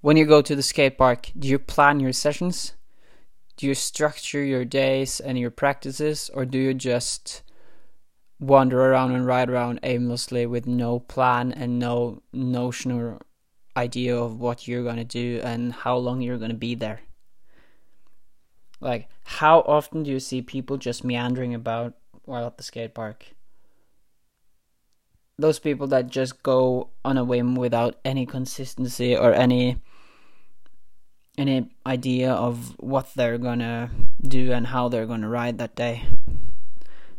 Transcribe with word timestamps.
when 0.00 0.16
you 0.16 0.24
go 0.24 0.42
to 0.42 0.54
the 0.54 0.62
skate 0.62 0.98
park, 0.98 1.30
do 1.38 1.48
you 1.48 1.58
plan 1.58 2.00
your 2.00 2.12
sessions? 2.12 2.74
Do 3.56 3.66
you 3.66 3.74
structure 3.74 4.44
your 4.44 4.64
days 4.64 5.20
and 5.20 5.38
your 5.38 5.50
practices, 5.50 6.30
or 6.34 6.44
do 6.44 6.58
you 6.58 6.74
just 6.74 7.42
wander 8.38 8.78
around 8.80 9.12
and 9.12 9.26
ride 9.26 9.48
around 9.48 9.80
aimlessly 9.82 10.44
with 10.44 10.66
no 10.66 11.00
plan 11.00 11.52
and 11.52 11.78
no 11.78 12.22
notion 12.32 12.92
or 12.92 13.20
idea 13.76 14.16
of 14.16 14.38
what 14.38 14.68
you're 14.68 14.82
going 14.82 14.96
to 14.96 15.04
do 15.04 15.40
and 15.42 15.72
how 15.72 15.96
long 15.96 16.20
you're 16.20 16.38
going 16.38 16.50
to 16.50 16.56
be 16.56 16.74
there? 16.74 17.00
Like, 18.80 19.08
how 19.24 19.60
often 19.60 20.02
do 20.02 20.10
you 20.10 20.20
see 20.20 20.42
people 20.42 20.76
just 20.76 21.04
meandering 21.04 21.54
about 21.54 21.94
while 22.24 22.46
at 22.46 22.58
the 22.58 22.62
skate 22.62 22.94
park? 22.94 23.26
Those 25.38 25.58
people 25.58 25.86
that 25.88 26.08
just 26.08 26.42
go 26.42 26.88
on 27.04 27.18
a 27.18 27.24
whim 27.24 27.56
without 27.56 27.96
any 28.04 28.24
consistency 28.24 29.14
or 29.14 29.34
any 29.34 29.76
any 31.36 31.68
idea 31.84 32.32
of 32.32 32.74
what 32.78 33.12
they're 33.14 33.36
gonna 33.36 33.90
do 34.22 34.52
and 34.52 34.68
how 34.68 34.88
they're 34.88 35.04
gonna 35.04 35.28
ride 35.28 35.58
that 35.58 35.76
day. 35.76 36.04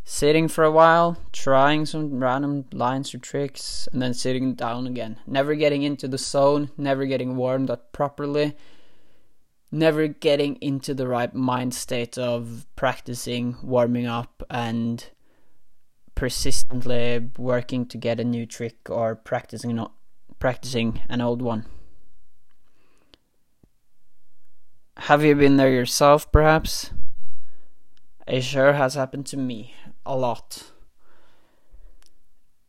Sitting 0.04 0.48
for 0.48 0.64
a 0.64 0.72
while, 0.72 1.18
trying 1.32 1.86
some 1.86 2.20
random 2.24 2.66
lines 2.72 3.14
or 3.14 3.20
tricks, 3.20 3.88
and 3.92 4.02
then 4.02 4.16
sitting 4.16 4.56
down 4.56 4.88
again. 4.88 5.18
Never 5.28 5.54
getting 5.54 5.84
into 5.84 6.08
the 6.08 6.18
zone, 6.18 6.72
never 6.76 7.06
getting 7.06 7.36
warmed 7.36 7.70
up 7.70 7.92
properly, 7.92 8.56
never 9.72 10.08
getting 10.08 10.56
into 10.56 10.96
the 10.96 11.08
right 11.08 11.36
mind 11.36 11.76
state 11.76 12.18
of 12.18 12.66
practicing, 12.76 13.58
warming 13.62 14.08
up, 14.08 14.42
and 14.50 15.08
persistently 16.18 17.30
working 17.38 17.86
to 17.86 17.96
get 17.96 18.20
a 18.20 18.24
new 18.24 18.44
trick 18.44 18.90
or 18.90 19.16
practicing 19.16 19.80
practicing 20.40 21.00
an 21.10 21.22
old 21.22 21.44
one. 21.44 21.64
Have 24.98 25.24
you 25.24 25.36
been 25.36 25.58
there 25.58 25.70
yourself, 25.70 26.32
perhaps? 26.32 26.90
It 28.28 28.42
sure 28.42 28.74
has 28.74 28.96
happened 28.96 29.28
to 29.28 29.38
me 29.38 29.76
a 30.08 30.18
lot, 30.18 30.72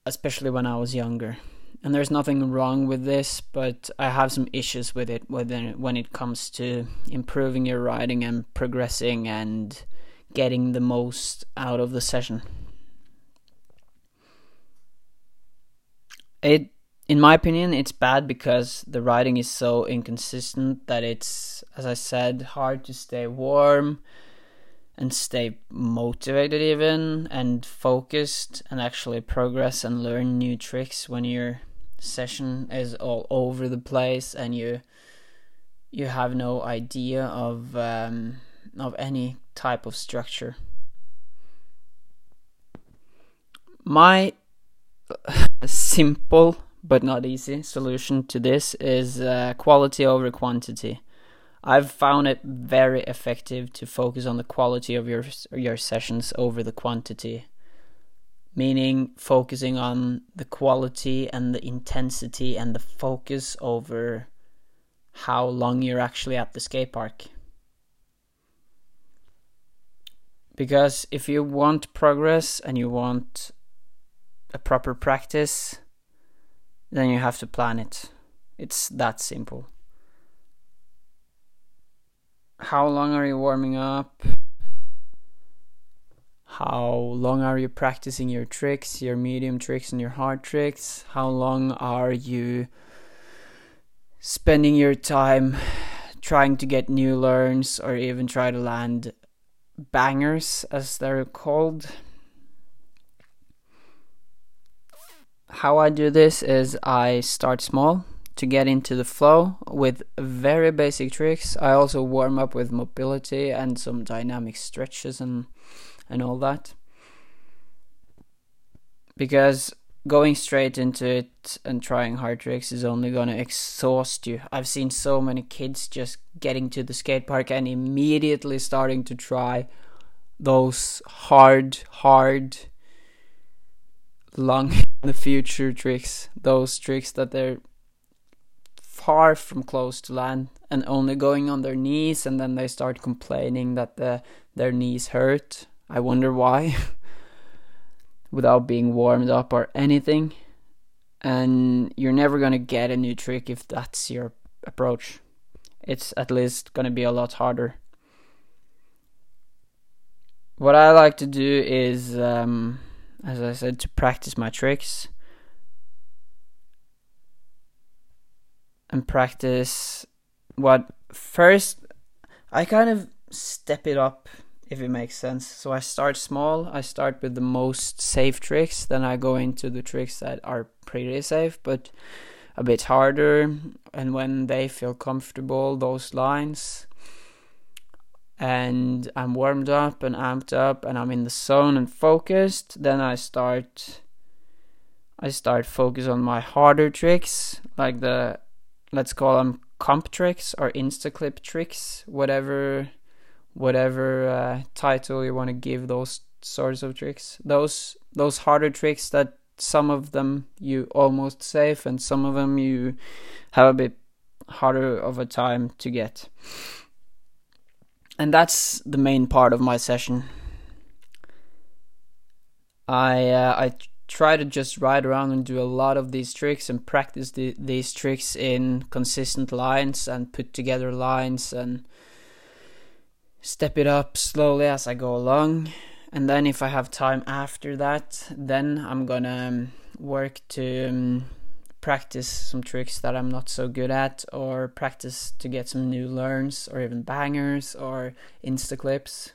especially 0.04 0.50
when 0.50 0.66
I 0.66 0.76
was 0.76 0.94
younger. 0.94 1.38
And 1.82 1.94
there's 1.94 2.10
nothing 2.10 2.50
wrong 2.50 2.86
with 2.86 3.06
this, 3.06 3.40
but 3.40 3.88
I 3.98 4.10
have 4.10 4.30
some 4.30 4.48
issues 4.52 4.94
with 4.94 5.08
it 5.08 5.30
when 5.30 5.96
it 5.96 6.12
comes 6.12 6.50
to 6.50 6.86
improving 7.10 7.64
your 7.64 7.80
riding 7.80 8.22
and 8.24 8.52
progressing 8.52 9.26
and 9.26 9.82
getting 10.34 10.72
the 10.72 10.80
most 10.80 11.46
out 11.56 11.80
of 11.80 11.92
the 11.92 12.02
session. 12.02 12.42
It 16.42 16.70
in 17.08 17.18
my 17.18 17.32
opinion, 17.32 17.72
it's 17.72 17.90
bad 17.90 18.28
because 18.28 18.84
the 18.86 19.00
riding 19.00 19.38
is 19.38 19.50
so 19.50 19.86
inconsistent 19.86 20.86
that 20.88 21.02
it's, 21.02 21.64
as 21.74 21.86
I 21.86 21.94
said, 21.94 22.42
hard 22.42 22.84
to 22.84 22.92
stay 22.92 23.26
warm 23.26 24.00
and 24.98 25.14
stay 25.14 25.56
motivated, 25.70 26.60
even 26.60 27.26
and 27.30 27.64
focused, 27.64 28.62
and 28.70 28.78
actually 28.78 29.22
progress 29.22 29.84
and 29.84 30.02
learn 30.02 30.36
new 30.36 30.56
tricks 30.56 31.08
when 31.08 31.24
your 31.24 31.62
session 31.98 32.68
is 32.70 32.94
all 32.96 33.26
over 33.30 33.68
the 33.68 33.78
place 33.78 34.34
and 34.34 34.54
you 34.54 34.80
you 35.90 36.06
have 36.06 36.34
no 36.34 36.62
idea 36.62 37.24
of 37.24 37.74
um, 37.74 38.36
of 38.78 38.94
any 38.98 39.36
type 39.54 39.86
of 39.86 39.96
structure. 39.96 40.56
My 43.84 44.34
simple 45.66 46.56
but 46.82 47.02
not 47.02 47.26
easy 47.26 47.62
solution 47.62 48.26
to 48.26 48.38
this 48.38 48.74
is 48.74 49.20
uh, 49.20 49.54
quality 49.58 50.06
over 50.06 50.30
quantity. 50.30 51.00
I've 51.64 51.90
found 51.90 52.28
it 52.28 52.40
very 52.44 53.02
effective 53.02 53.72
to 53.74 53.86
focus 53.86 54.26
on 54.26 54.36
the 54.36 54.44
quality 54.44 54.94
of 54.94 55.08
your 55.08 55.24
your 55.52 55.76
sessions 55.76 56.32
over 56.38 56.62
the 56.62 56.72
quantity. 56.72 57.46
Meaning 58.54 59.10
focusing 59.16 59.76
on 59.76 60.22
the 60.34 60.44
quality 60.44 61.28
and 61.30 61.54
the 61.54 61.64
intensity 61.64 62.56
and 62.56 62.74
the 62.74 62.80
focus 62.80 63.56
over 63.60 64.28
how 65.12 65.46
long 65.46 65.82
you're 65.82 66.00
actually 66.00 66.36
at 66.36 66.52
the 66.52 66.60
skate 66.60 66.92
park. 66.92 67.24
Because 70.56 71.06
if 71.10 71.28
you 71.28 71.44
want 71.44 71.92
progress 71.94 72.58
and 72.60 72.76
you 72.76 72.88
want 72.88 73.52
a 74.52 74.58
proper 74.58 74.94
practice, 74.94 75.80
then 76.90 77.10
you 77.10 77.18
have 77.18 77.38
to 77.38 77.46
plan 77.46 77.78
it. 77.78 78.10
It's 78.56 78.88
that 78.88 79.20
simple. 79.20 79.68
How 82.58 82.88
long 82.88 83.12
are 83.12 83.26
you 83.26 83.38
warming 83.38 83.76
up? 83.76 84.22
How 86.44 86.90
long 86.92 87.42
are 87.42 87.58
you 87.58 87.68
practicing 87.68 88.28
your 88.28 88.44
tricks, 88.44 89.00
your 89.00 89.16
medium 89.16 89.58
tricks, 89.58 89.92
and 89.92 90.00
your 90.00 90.10
hard 90.10 90.42
tricks? 90.42 91.04
How 91.10 91.28
long 91.28 91.72
are 91.72 92.10
you 92.10 92.66
spending 94.18 94.74
your 94.74 94.94
time 94.94 95.56
trying 96.20 96.56
to 96.56 96.66
get 96.66 96.88
new 96.88 97.16
learns 97.16 97.78
or 97.78 97.94
even 97.94 98.26
try 98.26 98.50
to 98.50 98.58
land 98.58 99.12
bangers, 99.78 100.64
as 100.72 100.98
they're 100.98 101.24
called? 101.24 101.86
How 105.50 105.78
I 105.78 105.90
do 105.90 106.10
this 106.10 106.42
is 106.42 106.78
I 106.82 107.20
start 107.20 107.60
small 107.60 108.04
to 108.36 108.46
get 108.46 108.68
into 108.68 108.94
the 108.94 109.04
flow 109.04 109.56
with 109.66 110.02
very 110.18 110.70
basic 110.70 111.12
tricks. 111.12 111.56
I 111.60 111.72
also 111.72 112.02
warm 112.02 112.38
up 112.38 112.54
with 112.54 112.70
mobility 112.70 113.50
and 113.50 113.78
some 113.78 114.04
dynamic 114.04 114.56
stretches 114.56 115.20
and 115.20 115.46
and 116.08 116.22
all 116.22 116.38
that. 116.38 116.74
Because 119.16 119.74
going 120.06 120.34
straight 120.34 120.78
into 120.78 121.06
it 121.06 121.58
and 121.64 121.82
trying 121.82 122.16
hard 122.16 122.40
tricks 122.40 122.72
is 122.72 122.84
only 122.84 123.10
going 123.10 123.28
to 123.28 123.36
exhaust 123.36 124.26
you. 124.26 124.40
I've 124.52 124.68
seen 124.68 124.90
so 124.90 125.20
many 125.20 125.42
kids 125.42 125.88
just 125.88 126.18
getting 126.38 126.70
to 126.70 126.82
the 126.82 126.94
skate 126.94 127.26
park 127.26 127.50
and 127.50 127.66
immediately 127.66 128.58
starting 128.58 129.02
to 129.04 129.14
try 129.14 129.66
those 130.38 131.02
hard 131.06 131.78
hard 131.90 132.56
long 134.36 134.72
the 135.02 135.12
future 135.12 135.72
tricks, 135.72 136.28
those 136.40 136.78
tricks 136.78 137.12
that 137.12 137.30
they're 137.30 137.58
far 138.82 139.34
from 139.34 139.62
close 139.62 140.00
to 140.02 140.12
land 140.12 140.48
and 140.70 140.84
only 140.86 141.14
going 141.14 141.48
on 141.48 141.62
their 141.62 141.76
knees 141.76 142.26
and 142.26 142.38
then 142.40 142.56
they 142.56 142.66
start 142.66 143.00
complaining 143.00 143.74
that 143.74 143.96
the, 143.96 144.22
their 144.54 144.72
knees 144.72 145.08
hurt. 145.08 145.66
I 145.88 146.00
wonder 146.00 146.32
why. 146.32 146.76
Without 148.30 148.66
being 148.66 148.92
warmed 148.92 149.30
up 149.30 149.52
or 149.52 149.70
anything. 149.74 150.34
And 151.22 151.94
you're 151.96 152.12
never 152.12 152.38
going 152.38 152.52
to 152.52 152.58
get 152.58 152.90
a 152.90 152.96
new 152.96 153.14
trick 153.14 153.48
if 153.48 153.66
that's 153.66 154.10
your 154.10 154.32
approach. 154.66 155.20
It's 155.82 156.12
at 156.16 156.30
least 156.30 156.74
going 156.74 156.84
to 156.84 156.90
be 156.90 157.04
a 157.04 157.12
lot 157.12 157.34
harder. 157.34 157.76
What 160.56 160.74
I 160.74 160.90
like 160.90 161.16
to 161.18 161.26
do 161.26 161.64
is 161.66 162.18
um, 162.18 162.80
as 163.24 163.40
I 163.40 163.52
said, 163.52 163.78
to 163.80 163.88
practice 163.90 164.38
my 164.38 164.50
tricks 164.50 165.08
and 168.90 169.06
practice 169.06 170.06
what 170.56 170.86
first 171.12 171.84
I 172.50 172.64
kind 172.64 172.90
of 172.90 173.08
step 173.30 173.86
it 173.86 173.98
up 173.98 174.28
if 174.68 174.80
it 174.80 174.88
makes 174.88 175.16
sense. 175.16 175.46
So 175.46 175.72
I 175.72 175.80
start 175.80 176.16
small, 176.16 176.66
I 176.66 176.80
start 176.80 177.22
with 177.22 177.34
the 177.34 177.40
most 177.40 178.00
safe 178.00 178.40
tricks, 178.40 178.84
then 178.84 179.04
I 179.04 179.16
go 179.16 179.36
into 179.36 179.70
the 179.70 179.82
tricks 179.82 180.20
that 180.20 180.40
are 180.44 180.68
pretty 180.86 181.20
safe 181.22 181.58
but 181.62 181.90
a 182.56 182.64
bit 182.64 182.82
harder. 182.82 183.54
And 183.94 184.14
when 184.14 184.46
they 184.46 184.68
feel 184.68 184.94
comfortable 184.94 185.76
those 185.76 186.14
lines 186.14 186.87
and 188.38 189.10
I'm 189.16 189.34
warmed 189.34 189.68
up 189.68 190.02
and 190.02 190.14
amped 190.14 190.52
up 190.52 190.84
and 190.84 190.98
I'm 190.98 191.10
in 191.10 191.24
the 191.24 191.30
zone 191.30 191.76
and 191.76 191.90
focused, 191.92 192.82
then 192.82 193.00
I 193.00 193.14
start 193.16 194.00
I 195.20 195.30
start 195.30 195.66
focus 195.66 196.06
on 196.06 196.20
my 196.20 196.38
harder 196.40 196.90
tricks, 196.90 197.60
like 197.76 198.00
the 198.00 198.38
let's 198.92 199.12
call 199.12 199.38
them 199.38 199.60
comp 199.80 200.10
tricks 200.10 200.54
or 200.56 200.70
insta 200.72 201.12
clip 201.12 201.40
tricks, 201.40 202.04
whatever 202.06 202.90
whatever 203.54 204.28
uh, 204.28 204.62
title 204.74 205.24
you 205.24 205.34
want 205.34 205.48
to 205.48 205.54
give 205.54 205.88
those 205.88 206.20
sorts 206.40 206.84
of 206.84 206.94
tricks. 206.94 207.38
Those 207.44 207.96
those 208.12 208.38
harder 208.38 208.70
tricks 208.70 209.10
that 209.10 209.38
some 209.56 209.90
of 209.90 210.12
them 210.12 210.46
you 210.60 210.86
almost 210.92 211.42
safe 211.42 211.84
and 211.84 212.00
some 212.00 212.24
of 212.24 212.34
them 212.34 212.58
you 212.58 212.94
have 213.52 213.66
a 213.66 213.74
bit 213.74 213.96
harder 214.48 214.96
of 214.96 215.18
a 215.18 215.26
time 215.26 215.70
to 215.78 215.90
get 215.90 216.28
and 218.18 218.34
that's 218.34 218.82
the 218.84 218.98
main 218.98 219.26
part 219.26 219.52
of 219.52 219.60
my 219.60 219.76
session. 219.76 220.24
I 222.88 223.28
uh, 223.30 223.54
I 223.58 223.72
try 224.08 224.36
to 224.36 224.44
just 224.44 224.78
ride 224.78 225.04
around 225.04 225.30
and 225.32 225.44
do 225.44 225.60
a 225.60 225.64
lot 225.64 225.96
of 225.98 226.10
these 226.10 226.32
tricks 226.32 226.70
and 226.70 226.84
practice 226.86 227.32
the, 227.32 227.54
these 227.58 227.92
tricks 227.92 228.34
in 228.34 228.82
consistent 228.90 229.52
lines 229.52 230.08
and 230.08 230.32
put 230.32 230.54
together 230.54 230.90
lines 230.90 231.52
and 231.52 231.84
step 233.42 233.76
it 233.76 233.86
up 233.86 234.16
slowly 234.16 234.64
as 234.64 234.86
I 234.86 234.94
go 234.94 235.14
along. 235.14 235.70
And 236.10 236.28
then 236.28 236.46
if 236.46 236.62
I 236.62 236.68
have 236.68 236.90
time 236.90 237.22
after 237.26 237.76
that, 237.76 238.26
then 238.34 238.78
I'm 238.78 239.04
gonna 239.04 239.48
um, 239.48 239.72
work 239.98 240.40
to 240.50 240.88
um, 240.88 241.24
practice 241.88 242.28
some 242.28 242.62
tricks 242.62 242.98
that 242.98 243.16
I'm 243.16 243.30
not 243.30 243.48
so 243.48 243.66
good 243.66 243.90
at, 243.90 244.22
or 244.30 244.68
practice 244.68 245.32
to 245.38 245.48
get 245.48 245.70
some 245.70 245.88
new 245.88 246.06
learns, 246.06 246.68
or 246.70 246.82
even 246.82 247.00
bangers, 247.00 247.74
or 247.74 248.12
insta 248.44 248.76
clips. 248.76 249.32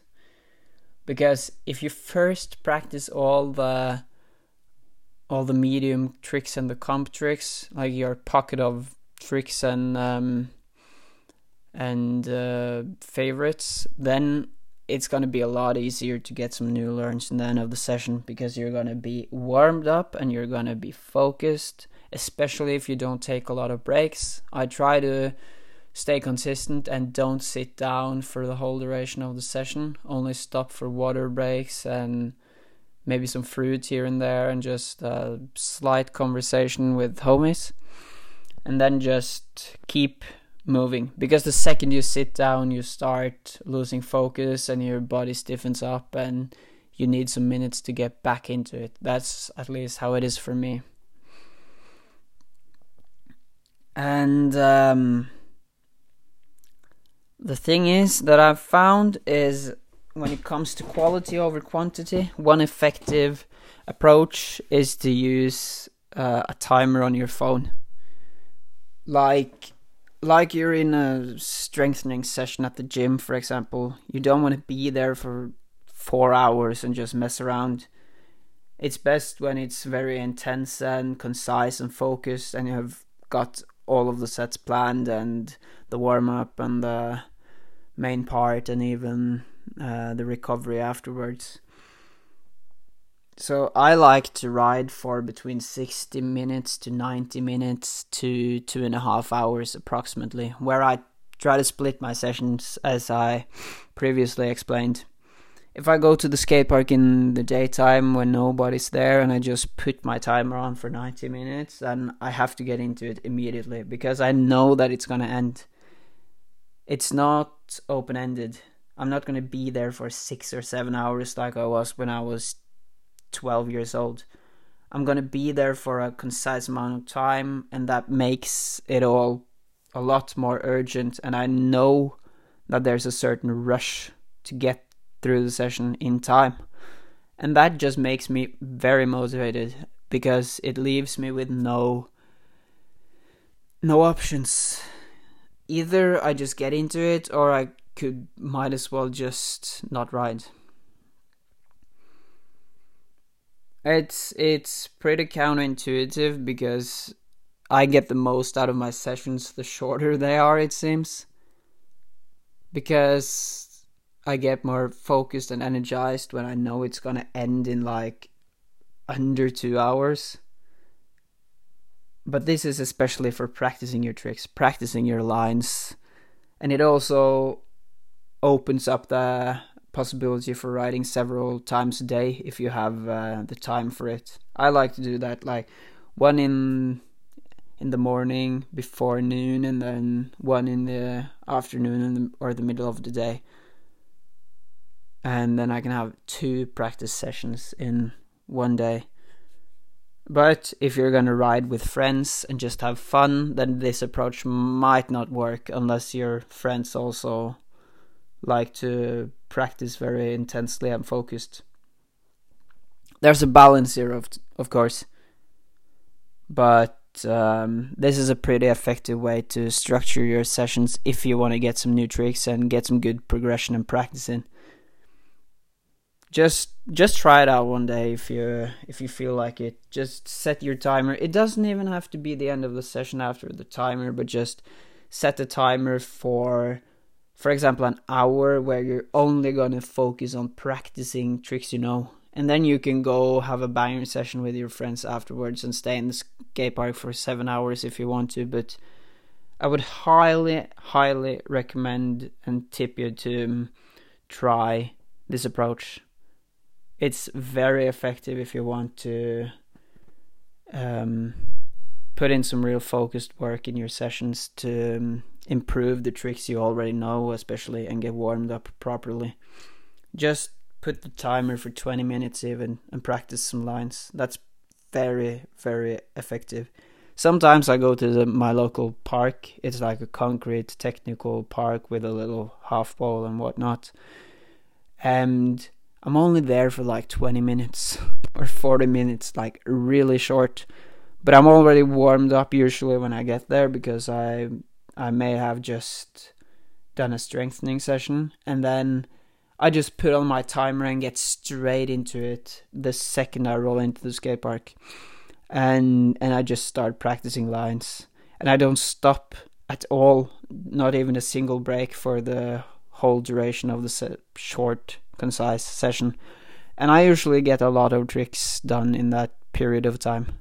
Because 1.08 1.52
if 1.66 1.82
you 1.82 1.90
first 1.90 2.62
practice 2.62 3.10
all 3.10 3.52
the 3.52 4.04
all 5.32 5.46
the 5.46 5.60
medium 5.68 6.14
tricks 6.22 6.56
and 6.56 6.70
the 6.70 6.76
comp 6.76 7.12
tricks, 7.12 7.70
like 7.72 7.92
your 7.92 8.14
pocket 8.14 8.60
of 8.60 8.94
tricks 9.20 9.64
and 9.64 9.98
um, 9.98 10.52
and 11.74 12.30
uh, 12.30 12.84
favorites, 13.02 13.88
then 13.98 14.48
it's 14.88 15.08
to 15.24 15.28
be 15.40 15.42
a 15.42 15.48
lot 15.48 15.76
easier 15.76 16.20
to 16.20 16.34
get 16.36 16.54
some 16.54 16.72
new 16.72 16.92
learns 16.92 17.32
in 17.32 17.38
the 17.38 17.46
end 17.46 17.58
of 17.58 17.72
the 17.72 17.76
session 17.76 18.20
because 18.28 18.56
you're 18.56 18.70
to 18.86 18.94
be 18.94 19.28
warmed 19.32 19.88
up 19.88 20.14
and 20.14 20.32
you're 20.32 20.46
to 20.68 20.76
be 20.76 20.92
focused, 20.92 21.88
especially 22.13 22.75
if 22.75 22.88
you 22.88 22.95
don't 22.95 23.21
take 23.21 23.50
a 23.50 23.54
lot 23.54 23.71
of 23.71 23.83
breaks. 23.83 24.42
I 24.54 24.65
try 24.68 25.00
to 25.00 25.33
stay 25.94 26.19
consistent 26.19 26.88
and 26.88 27.13
don't 27.13 27.44
sit 27.44 27.75
down 27.75 28.21
for 28.21 28.48
the 28.48 28.56
whole 28.56 28.80
duration 28.80 29.21
of 29.21 29.36
the 29.36 29.42
session, 29.42 29.98
only 30.06 30.33
stop 30.33 30.71
for 30.71 30.89
water 30.89 31.30
breaks 31.30 31.86
and 31.86 32.33
maybe 33.06 33.27
some 33.27 33.44
fruit 33.44 33.88
here 33.88 34.06
and 34.06 34.21
there 34.21 34.50
and 34.50 34.63
just 34.63 35.01
a 35.01 35.39
slight 35.56 36.13
conversation 36.13 36.95
with 36.95 37.19
homies. 37.19 37.71
And 38.66 38.80
then 38.80 39.01
just 39.01 39.77
keep 39.88 40.24
moving. 40.66 41.12
Because 41.18 41.44
the 41.44 41.51
second 41.51 41.92
you 41.92 42.01
sit 42.01 42.33
down 42.33 42.71
you 42.71 42.81
start 42.81 43.59
losing 43.66 44.01
focus 44.01 44.69
and 44.69 44.81
your 44.83 45.01
body 45.01 45.33
stiffens 45.33 45.83
up 45.83 46.16
and 46.16 46.56
you 46.95 47.07
need 47.07 47.30
some 47.30 47.50
minutes 47.50 47.81
to 47.81 47.92
get 47.92 48.24
back 48.24 48.50
into 48.50 48.77
it. 48.77 48.95
That's 49.01 49.51
at 49.57 49.68
least 49.68 49.98
how 49.98 50.13
it 50.13 50.24
is 50.24 50.38
for 50.38 50.56
me 50.56 50.81
and 53.95 54.56
um, 54.56 55.30
the 57.40 57.56
thing 57.56 57.88
is 57.88 58.22
that 58.22 58.40
i've 58.40 58.60
found 58.60 59.18
is 59.25 59.74
when 60.13 60.31
it 60.31 60.44
comes 60.44 60.75
to 60.75 60.84
quality 60.84 61.38
over 61.38 61.60
quantity, 61.60 62.31
one 62.38 62.62
effective 62.62 63.45
approach 63.88 64.62
is 64.69 64.95
to 64.98 65.10
use 65.10 65.90
uh, 66.16 66.44
a 66.48 66.54
timer 66.54 67.04
on 67.04 67.16
your 67.16 67.28
phone. 67.28 67.72
Like 69.06 69.72
like 70.22 70.54
you're 70.54 70.74
in 70.74 70.94
a 70.94 71.38
strengthening 71.38 72.24
session 72.24 72.63
at 72.63 72.78
the 72.78 72.84
gym, 72.84 73.18
for 73.18 73.36
example, 73.36 73.98
you 74.10 74.22
don't 74.22 74.42
want 74.42 74.56
to 74.56 74.62
be 74.62 74.90
there 74.90 75.16
for 75.16 75.51
4 75.86 76.34
hours 76.34 76.81
and 76.84 76.95
just 76.95 77.13
mess 77.13 77.42
around. 77.42 77.88
It's 78.80 78.98
best 78.98 79.42
when 79.42 79.57
it's 79.57 79.84
very 79.84 80.18
intense 80.18 80.81
and 80.81 81.19
concise 81.19 81.81
and 81.81 81.94
focused 81.94 82.54
and 82.54 82.68
you 82.68 82.74
have 82.74 83.04
got 83.30 83.63
all 83.85 84.09
of 84.09 84.19
the 84.19 84.27
sets 84.27 84.57
planned 84.57 85.07
and 85.07 85.57
the 85.89 86.00
warm 86.00 86.30
up 86.30 86.59
and 86.59 86.83
the 86.83 87.24
main 87.97 88.24
part 88.24 88.69
and 88.69 88.81
even 88.81 89.44
uh, 89.80 90.13
the 90.13 90.25
recovery 90.25 90.80
afterwards. 90.80 91.59
So 93.38 93.71
I 93.75 93.95
like 93.95 94.33
to 94.35 94.50
ride 94.50 94.91
for 94.91 95.21
between 95.21 95.59
60 95.59 96.21
minutes 96.21 96.77
to 96.80 96.91
90 96.91 97.41
minutes 97.41 98.06
to 98.12 98.59
two 98.59 98.83
and 98.83 98.94
a 98.94 99.00
half 99.00 99.33
hours 99.33 99.74
approximately, 99.74 100.50
where 100.59 100.83
I 100.83 101.00
try 101.39 101.57
to 101.57 101.63
split 101.63 102.00
my 102.00 102.13
sessions 102.13 102.77
as 102.83 103.09
I 103.09 103.47
previously 103.95 104.50
explained. 104.50 105.06
If 105.75 105.88
I 105.88 105.98
go 105.98 106.16
to 106.16 106.28
the 106.28 106.38
skate 106.38 106.70
park 106.70 106.92
in 106.92 107.34
the 107.34 107.44
daytime 107.44 108.14
when 108.14 108.31
nobody's 108.31 108.90
there 108.90 109.22
and 109.22 109.34
I 109.34 109.40
just 109.40 109.75
put 109.75 110.06
my 110.06 110.20
timer 110.20 110.56
on 110.56 110.75
for 110.75 110.90
90 110.90 111.30
minutes, 111.30 111.80
then 111.80 112.16
I 112.22 112.30
have 112.30 112.56
to 112.58 112.64
get 112.64 112.80
into 112.80 113.08
it 113.08 113.20
immediately 113.24 113.81
because 113.84 114.22
I 114.22 114.31
know 114.31 114.75
that 114.75 114.92
it's 114.92 115.08
going 115.08 115.22
to 115.22 115.25
end. 115.25 115.66
It's 116.86 117.12
not 117.12 117.80
open 117.90 118.16
ended 118.16 118.60
I'm 118.98 119.10
not 119.10 119.25
going 119.25 119.36
to 119.36 119.42
be 119.42 119.70
there 119.70 119.92
for 119.92 120.10
six 120.10 120.54
or 120.54 120.62
seven 120.62 120.96
hours 120.96 121.38
like 121.38 121.58
I 121.58 121.66
was 121.66 121.98
when 121.98 122.10
I 122.10 122.19
was 122.19 122.56
12 123.31 123.72
years 123.72 123.96
old. 123.96 124.26
I'm 124.92 125.06
going 125.06 125.16
to 125.16 125.24
be 125.24 125.52
there 125.52 125.74
for 125.74 126.00
a 126.00 126.12
concise 126.12 126.68
amount 126.68 126.96
of 126.96 127.08
time, 127.08 127.66
and 127.72 127.90
that 127.90 128.10
makes 128.10 128.80
it 128.88 129.02
all 129.02 129.48
a 129.96 130.02
lot 130.02 130.38
more 130.38 130.62
urgent. 130.64 131.19
And 131.24 131.36
I 131.36 131.48
know 131.48 132.18
that 132.69 132.84
there's 132.84 133.08
a 133.08 133.12
certain 133.12 133.50
rush 133.50 134.12
to 134.44 134.54
get 134.54 134.86
through 135.24 135.44
the 135.44 135.52
session 135.52 135.96
in 135.96 136.20
time. 136.20 136.56
And 137.40 137.56
that 137.58 137.80
just 137.80 137.98
makes 137.98 138.30
me 138.30 138.56
very 138.62 139.06
motivated 139.06 139.88
because 140.10 140.60
it 140.64 140.78
leaves 140.78 141.18
me 141.18 141.31
with 141.31 141.50
no 141.50 142.10
no 143.81 144.02
options. 144.02 144.81
Either 145.68 146.24
I 146.24 146.34
just 146.34 146.56
get 146.56 146.74
into 146.74 147.00
it 147.00 147.34
or 147.34 147.52
I 147.52 147.70
could 147.96 148.28
might 148.38 148.74
as 148.74 148.92
well 148.92 149.10
just 149.10 149.81
not 149.92 150.14
ride. 150.14 150.46
It's 153.84 154.34
it's 154.38 154.88
pretty 154.88 155.26
counterintuitive 155.26 156.46
because 156.46 157.14
I 157.69 157.86
get 157.86 158.08
the 158.08 158.16
most 158.16 158.58
out 158.58 158.69
of 158.69 158.76
my 158.76 158.92
sessions 158.92 159.52
the 159.52 159.64
shorter 159.64 160.16
they 160.16 160.38
are 160.38 160.60
it 160.60 160.72
seems. 160.72 161.26
Because 162.72 163.73
I 164.25 164.38
get 164.38 164.64
more 164.64 164.90
focused 164.90 165.52
and 165.52 165.62
energized 165.62 166.34
when 166.34 166.46
I 166.46 166.56
know 166.56 166.84
it's 166.84 167.00
to 167.00 167.28
end 167.36 167.68
in 167.68 167.81
like 167.81 168.30
under 169.08 169.50
2 169.50 169.78
hours. 169.78 170.38
But 172.25 172.46
this 172.46 172.64
is 172.64 172.80
especially 172.80 173.31
for 173.31 173.48
practicing 173.48 174.02
your 174.02 174.14
tricks, 174.14 174.48
practicing 174.48 175.06
your 175.06 175.22
lines. 175.22 175.96
And 176.62 176.72
it 176.72 176.80
also 176.80 177.60
opens 178.42 178.88
up 178.88 179.08
the 179.08 179.62
possibility 179.92 180.54
for 180.54 180.72
writing 180.72 181.04
several 181.04 181.60
times 181.60 182.02
a 182.02 182.04
day 182.04 182.42
if 182.44 182.60
you 182.60 182.69
have 182.69 183.08
uh, 183.08 183.44
the 183.46 183.56
time 183.56 183.90
for 183.90 184.08
it. 184.08 184.40
I 184.56 184.69
like 184.69 184.94
to 184.96 185.02
do 185.02 185.18
that, 185.19 185.46
like 185.46 185.69
one 186.16 186.40
in 186.40 187.02
in 187.80 187.90
the 187.90 187.98
morning 187.98 188.66
before 188.74 189.22
noon, 189.22 189.66
and 189.66 189.81
then 189.81 190.34
one 190.38 190.68
in 190.68 190.86
the 190.86 191.30
afternoon 191.47 192.33
or 192.40 192.54
the 192.54 192.62
middle 192.62 192.88
of 192.88 193.04
the 193.04 193.12
day, 193.12 193.42
and 195.23 195.57
then 195.57 195.71
I 195.71 195.81
can 195.81 195.92
have 195.92 196.15
two 196.27 196.65
practice 196.68 197.13
sessions 197.13 197.73
in 197.80 198.11
one 198.45 198.75
day. 198.75 199.06
But 200.30 200.73
if 200.80 200.95
you're 200.95 201.11
gonna 201.11 201.35
ride 201.35 201.69
with 201.69 201.87
friends 201.87 202.45
and 202.49 202.59
just 202.59 202.81
have 202.81 202.99
fun, 202.99 203.56
then 203.56 203.80
this 203.80 204.01
approach 204.01 204.45
might 204.45 205.11
not 205.11 205.31
work 205.31 205.69
unless 205.69 206.15
your 206.15 206.42
friends 206.42 206.95
also 206.95 207.57
like 208.42 208.73
to 208.75 209.31
practice 209.49 209.95
very 209.95 210.33
intensely 210.33 210.89
and 210.89 211.06
focused. 211.06 211.61
There's 213.21 213.44
a 213.44 213.47
balance 213.47 213.95
here, 213.95 214.11
of 214.11 214.30
of 214.57 214.69
course, 214.69 215.06
but 216.49 216.99
um, 217.25 217.94
this 217.97 218.18
is 218.18 218.30
a 218.30 218.35
pretty 218.35 218.68
effective 218.68 219.19
way 219.19 219.42
to 219.42 219.69
structure 219.69 220.23
your 220.23 220.44
sessions 220.44 220.99
if 221.06 221.25
you 221.25 221.37
want 221.37 221.53
to 221.53 221.59
get 221.59 221.77
some 221.77 221.94
new 221.94 222.07
tricks 222.07 222.47
and 222.47 222.69
get 222.69 222.85
some 222.85 222.99
good 222.99 223.27
progression 223.27 223.75
and 223.75 223.87
practice 223.87 224.27
in. 224.30 224.44
Just 226.33 226.69
just 226.92 227.16
try 227.16 227.44
it 227.44 227.47
out 227.47 227.68
one 227.68 227.85
day 227.85 228.13
if 228.13 228.31
you 228.31 228.69
if 228.87 228.99
you 228.99 229.07
feel 229.07 229.35
like 229.35 229.61
it. 229.61 229.78
Just 229.92 230.28
set 230.28 230.63
your 230.63 230.73
timer. 230.73 231.13
It 231.13 231.31
doesn't 231.31 231.63
even 231.63 231.85
have 231.85 232.09
to 232.09 232.18
be 232.18 232.33
the 232.33 232.49
end 232.49 232.66
of 232.66 232.73
the 232.73 232.81
session 232.81 233.21
after 233.21 233.49
the 233.49 233.63
timer, 233.63 234.11
but 234.11 234.25
just 234.25 234.63
set 235.11 235.40
a 235.40 235.45
timer 235.45 235.99
for 235.99 236.81
for 237.35 237.52
example, 237.52 237.85
an 237.85 237.99
hour 238.09 238.59
where 238.59 238.81
you're 238.81 239.06
only 239.13 239.52
gonna 239.52 239.81
focus 239.81 240.33
on 240.33 240.49
practicing 240.49 241.40
tricks 241.40 241.71
you 241.71 241.78
know, 241.78 242.09
and 242.33 242.49
then 242.49 242.66
you 242.66 242.80
can 242.80 243.04
go 243.04 243.42
have 243.42 243.61
a 243.61 243.68
banger 243.68 244.06
session 244.06 244.42
with 244.42 244.56
your 244.56 244.69
friends 244.69 245.06
afterwards 245.06 245.63
and 245.63 245.75
stay 245.75 245.97
in 245.97 246.07
the 246.07 246.13
skate 246.13 246.75
park 246.75 246.95
for 246.95 247.13
seven 247.13 247.47
hours 247.47 247.83
if 247.83 247.99
you 247.99 248.07
want 248.07 248.31
to. 248.31 248.47
But 248.47 248.75
I 249.59 249.68
would 249.68 249.81
highly, 249.81 250.66
highly 250.78 251.42
recommend 251.47 252.31
and 252.44 252.71
tip 252.71 252.97
you 252.97 253.11
to 253.11 253.44
um, 253.44 253.69
try 254.30 254.94
this 255.30 255.45
approach. 255.45 255.99
It's 257.04 257.30
very 257.36 257.88
effective 257.88 258.40
if 258.40 258.56
you 258.56 258.64
want 258.64 258.95
to 259.00 259.50
um, 260.72 261.33
put 262.16 262.31
in 262.31 262.44
some 262.44 262.64
real 262.64 262.80
focused 262.80 263.38
work 263.38 263.68
in 263.68 263.76
your 263.76 263.90
sessions 263.90 264.48
to 264.56 264.95
um, 264.95 265.24
improve 265.45 266.06
the 266.06 266.14
tricks 266.14 266.48
you 266.48 266.60
already 266.60 266.94
know, 266.94 267.33
especially, 267.33 267.88
and 267.88 268.02
get 268.02 268.14
warmed 268.14 268.52
up 268.52 268.69
properly. 268.80 269.36
Just 270.16 270.52
put 270.80 271.02
the 271.02 271.10
timer 271.10 271.57
for 271.57 271.69
20 271.69 272.04
minutes 272.04 272.42
even 272.42 272.80
and 272.90 273.04
practice 273.04 273.44
some 273.44 273.66
lines. 273.66 274.10
That's 274.14 274.38
very, 274.94 275.44
very 275.57 276.00
effective. 276.16 276.72
Sometimes 277.18 277.68
I 277.68 277.76
go 277.76 277.95
to 277.95 278.07
the, 278.07 278.26
my 278.26 278.54
local 278.54 278.95
park. 279.04 279.52
It's 279.62 279.81
like 279.81 280.00
a 280.00 280.07
concrete 280.07 280.78
technical 280.80 281.44
park 281.44 281.92
with 281.92 282.06
a 282.06 282.14
little 282.14 282.56
half 282.69 282.95
bowl 282.95 283.26
and 283.26 283.40
whatnot. 283.40 283.92
And 285.04 285.69
I'm 286.04 286.18
only 286.18 286.42
there 286.42 286.69
for 286.69 286.83
like 286.83 287.07
20 287.07 287.42
minutes 287.42 287.98
or 288.36 288.45
40 288.45 288.86
minutes, 288.86 289.36
like 289.36 289.62
really 289.66 290.18
short. 290.18 290.66
But 291.24 291.33
I'm 291.33 291.48
already 291.48 291.83
warmed 291.83 292.33
up 292.33 292.54
usually 292.54 292.98
when 292.98 293.14
I 293.14 293.24
get 293.24 293.48
there 293.48 293.69
because 293.69 294.10
I 294.10 294.50
I 294.95 295.10
may 295.10 295.31
have 295.31 295.62
just 295.62 296.33
done 296.95 297.14
a 297.14 297.18
strengthening 297.19 297.80
session 297.80 298.33
and 298.45 298.64
then 298.64 299.07
I 299.60 299.69
just 299.69 299.98
put 299.98 300.14
on 300.14 300.28
my 300.28 300.42
timer 300.42 300.86
and 300.86 301.02
get 301.02 301.18
straight 301.18 301.90
into 301.90 302.22
it 302.22 302.64
the 302.74 302.94
second 302.94 303.48
I 303.48 303.56
roll 303.56 303.80
into 303.80 304.04
the 304.04 304.12
skate 304.12 304.42
park. 304.42 304.74
And 305.50 306.18
and 306.19 306.33
I 306.33 306.42
just 306.42 306.66
start 306.66 307.00
practicing 307.00 307.50
lines. 307.50 308.07
And 308.42 308.50
I 308.50 308.57
don't 308.57 308.78
stop 308.78 309.36
at 309.69 309.86
all, 309.90 310.30
not 310.50 310.95
even 310.95 311.16
a 311.16 311.22
single 311.22 311.62
break 311.62 311.94
for 311.94 312.19
the 312.19 312.66
whole 312.90 313.22
duration 313.22 313.69
of 313.69 313.83
the 313.83 314.19
short, 314.36 314.98
concise 315.18 315.64
session. 315.64 316.16
And 316.78 316.92
I 316.92 317.02
usually 317.02 317.42
get 317.42 317.62
a 317.62 317.70
lot 317.70 317.94
of 317.94 318.08
tricks 318.08 318.60
done 318.60 318.96
in 318.96 319.10
that 319.12 319.32
period 319.54 319.86
of 319.86 320.00
time. 320.00 320.40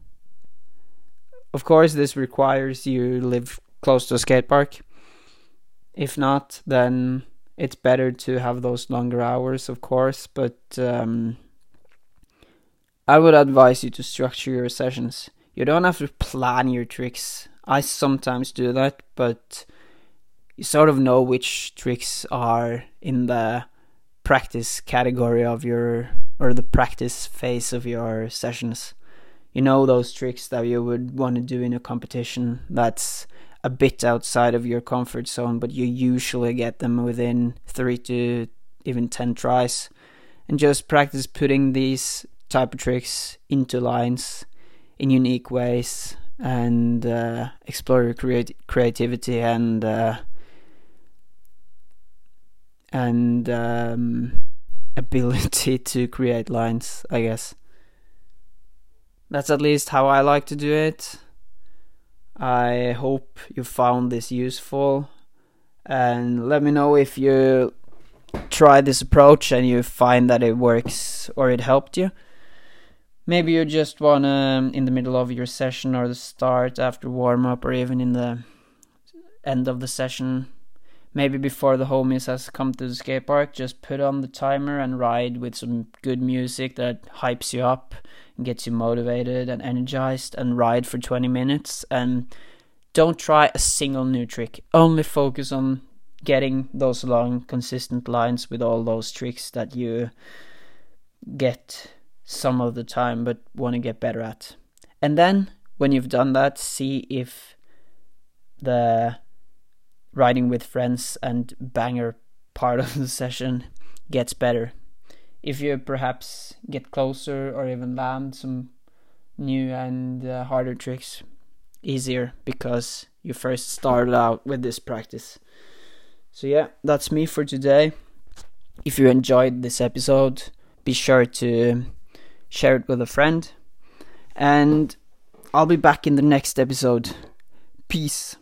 Of 1.52 1.64
course, 1.64 1.92
this 1.92 2.16
requires 2.16 2.86
you 2.86 3.20
live 3.20 3.60
close 3.82 4.06
to 4.06 4.14
a 4.14 4.18
skate 4.18 4.48
park. 4.48 4.78
If 5.92 6.16
not, 6.16 6.62
then 6.66 7.24
it's 7.56 7.74
better 7.74 8.10
to 8.10 8.38
have 8.38 8.62
those 8.62 8.88
longer 8.88 9.20
hours, 9.20 9.68
of 9.68 9.80
course, 9.82 10.26
but 10.26 10.56
um, 10.78 11.36
I 13.06 13.18
would 13.18 13.34
advise 13.34 13.84
you 13.84 13.90
to 13.90 14.02
structure 14.02 14.50
your 14.50 14.68
sessions. 14.70 15.28
You 15.54 15.66
don't 15.66 15.84
have 15.84 15.98
to 15.98 16.08
plan 16.08 16.68
your 16.68 16.86
tricks. 16.86 17.48
I 17.66 17.82
sometimes 17.82 18.52
do 18.52 18.72
that, 18.72 19.02
but 19.14 19.66
you 20.56 20.64
sort 20.64 20.88
of 20.88 20.98
know 20.98 21.20
which 21.20 21.74
tricks 21.74 22.24
are 22.30 22.84
in 23.02 23.26
the 23.26 23.66
practice 24.24 24.80
category 24.80 25.44
of 25.44 25.64
your 25.64 26.10
or 26.38 26.54
the 26.54 26.62
practice 26.62 27.26
phase 27.26 27.72
of 27.72 27.86
your 27.86 28.28
sessions. 28.28 28.94
You 29.52 29.62
know 29.62 29.84
those 29.84 30.12
tricks 30.12 30.48
that 30.48 30.66
you 30.66 30.82
would 30.82 31.16
want 31.18 31.36
to 31.36 31.42
do 31.42 31.62
in 31.62 31.72
a 31.72 31.80
competition 31.80 32.60
that's 32.70 33.26
a 33.62 33.70
bit 33.70 34.02
outside 34.02 34.54
of 34.54 34.66
your 34.66 34.80
comfort 34.80 35.28
zone, 35.28 35.58
but 35.58 35.70
you 35.70 35.84
usually 35.86 36.54
get 36.54 36.78
them 36.78 37.04
within 37.04 37.54
three 37.66 37.98
to 37.98 38.48
even 38.84 39.08
10 39.08 39.34
tries. 39.34 39.88
And 40.48 40.58
just 40.58 40.88
practice 40.88 41.26
putting 41.26 41.72
these 41.72 42.26
type 42.48 42.74
of 42.74 42.80
tricks 42.80 43.38
into 43.48 43.80
lines 43.80 44.44
in 44.98 45.10
unique 45.10 45.50
ways 45.50 46.16
and 46.38 47.06
uh, 47.06 47.50
explore 47.66 48.02
your 48.02 48.14
creat- 48.14 48.56
creativity 48.66 49.40
and 49.40 49.84
uh, 49.84 50.18
and 52.92 53.48
um, 53.48 54.32
ability 54.96 55.78
to 55.92 56.08
create 56.08 56.50
lines, 56.50 57.04
I 57.10 57.22
guess. 57.22 57.54
That's 59.30 59.50
at 59.50 59.62
least 59.62 59.88
how 59.88 60.06
I 60.06 60.20
like 60.20 60.44
to 60.46 60.56
do 60.56 60.72
it. 60.72 61.16
I 62.36 62.92
hope 62.92 63.38
you 63.54 63.64
found 63.64 64.12
this 64.12 64.30
useful 64.30 65.08
and 65.86 66.48
let 66.48 66.62
me 66.62 66.70
know 66.70 66.96
if 66.96 67.16
you 67.16 67.74
try 68.50 68.80
this 68.80 69.00
approach 69.00 69.52
and 69.52 69.66
you 69.66 69.82
find 69.82 70.28
that 70.30 70.42
it 70.42 70.56
works 70.56 71.30
or 71.36 71.50
it 71.50 71.60
helped 71.60 71.96
you. 71.96 72.10
Maybe 73.26 73.52
you 73.52 73.64
just 73.64 74.00
want 74.00 74.24
to, 74.24 74.70
in 74.76 74.84
the 74.84 74.90
middle 74.90 75.16
of 75.16 75.30
your 75.30 75.46
session 75.46 75.94
or 75.94 76.08
the 76.08 76.14
start 76.14 76.78
after 76.78 77.08
warm 77.08 77.46
up 77.46 77.64
or 77.64 77.72
even 77.72 78.00
in 78.00 78.12
the 78.12 78.40
end 79.44 79.68
of 79.68 79.80
the 79.80 79.88
session, 79.88 80.48
maybe 81.14 81.38
before 81.38 81.76
the 81.76 81.86
homies 81.86 82.26
has 82.26 82.50
come 82.50 82.72
to 82.72 82.88
the 82.88 82.94
skate 82.94 83.26
park, 83.26 83.52
just 83.52 83.82
put 83.82 84.00
on 84.00 84.20
the 84.20 84.28
timer 84.28 84.78
and 84.78 84.98
ride 84.98 85.36
with 85.38 85.54
some 85.54 85.88
good 86.02 86.22
music 86.22 86.76
that 86.76 87.02
hypes 87.16 87.52
you 87.52 87.62
up 87.62 87.94
and 88.36 88.46
gets 88.46 88.66
you 88.66 88.72
motivated 88.72 89.48
and 89.48 89.60
energized 89.62 90.34
and 90.36 90.56
ride 90.56 90.86
for 90.86 90.98
20 90.98 91.28
minutes. 91.28 91.84
And 91.90 92.34
don't 92.92 93.18
try 93.18 93.50
a 93.54 93.58
single 93.58 94.04
new 94.04 94.26
trick. 94.26 94.64
Only 94.72 95.02
focus 95.02 95.52
on 95.52 95.82
getting 96.24 96.68
those 96.72 97.04
long 97.04 97.42
consistent 97.42 98.08
lines 98.08 98.48
with 98.50 98.62
all 98.62 98.84
those 98.84 99.10
tricks 99.10 99.50
that 99.50 99.74
you 99.74 100.10
get 101.36 101.92
some 102.24 102.60
of 102.60 102.74
the 102.74 102.84
time 102.84 103.24
but 103.24 103.38
want 103.54 103.74
to 103.74 103.78
get 103.78 104.00
better 104.00 104.20
at. 104.20 104.56
And 105.00 105.18
then 105.18 105.50
when 105.78 105.92
you've 105.92 106.08
done 106.08 106.32
that 106.32 106.58
see 106.58 106.98
if 107.10 107.56
the 108.60 109.18
riding 110.14 110.48
with 110.48 110.62
friends 110.62 111.16
and 111.22 111.54
banger 111.60 112.16
part 112.54 112.80
of 112.80 112.94
the 112.94 113.08
session 113.08 113.64
gets 114.10 114.32
better 114.32 114.72
if 115.42 115.60
you 115.60 115.76
perhaps 115.76 116.54
get 116.70 116.90
closer 116.90 117.52
or 117.54 117.68
even 117.68 117.96
land 117.96 118.34
some 118.34 118.70
new 119.36 119.72
and 119.72 120.26
uh, 120.26 120.44
harder 120.44 120.74
tricks 120.74 121.22
easier 121.82 122.32
because 122.44 123.06
you 123.22 123.34
first 123.34 123.70
started 123.70 124.14
out 124.14 124.46
with 124.46 124.62
this 124.62 124.78
practice. 124.78 125.38
So, 126.30 126.46
yeah, 126.46 126.68
that's 126.84 127.10
me 127.10 127.26
for 127.26 127.44
today. 127.44 127.92
If 128.84 128.98
you 128.98 129.08
enjoyed 129.08 129.62
this 129.62 129.80
episode, 129.80 130.44
be 130.84 130.92
sure 130.92 131.26
to 131.26 131.84
share 132.48 132.76
it 132.76 132.88
with 132.88 133.00
a 133.00 133.06
friend. 133.06 133.50
And 134.34 134.94
I'll 135.52 135.66
be 135.66 135.76
back 135.76 136.06
in 136.06 136.14
the 136.14 136.22
next 136.22 136.58
episode. 136.58 137.14
Peace. 137.88 138.36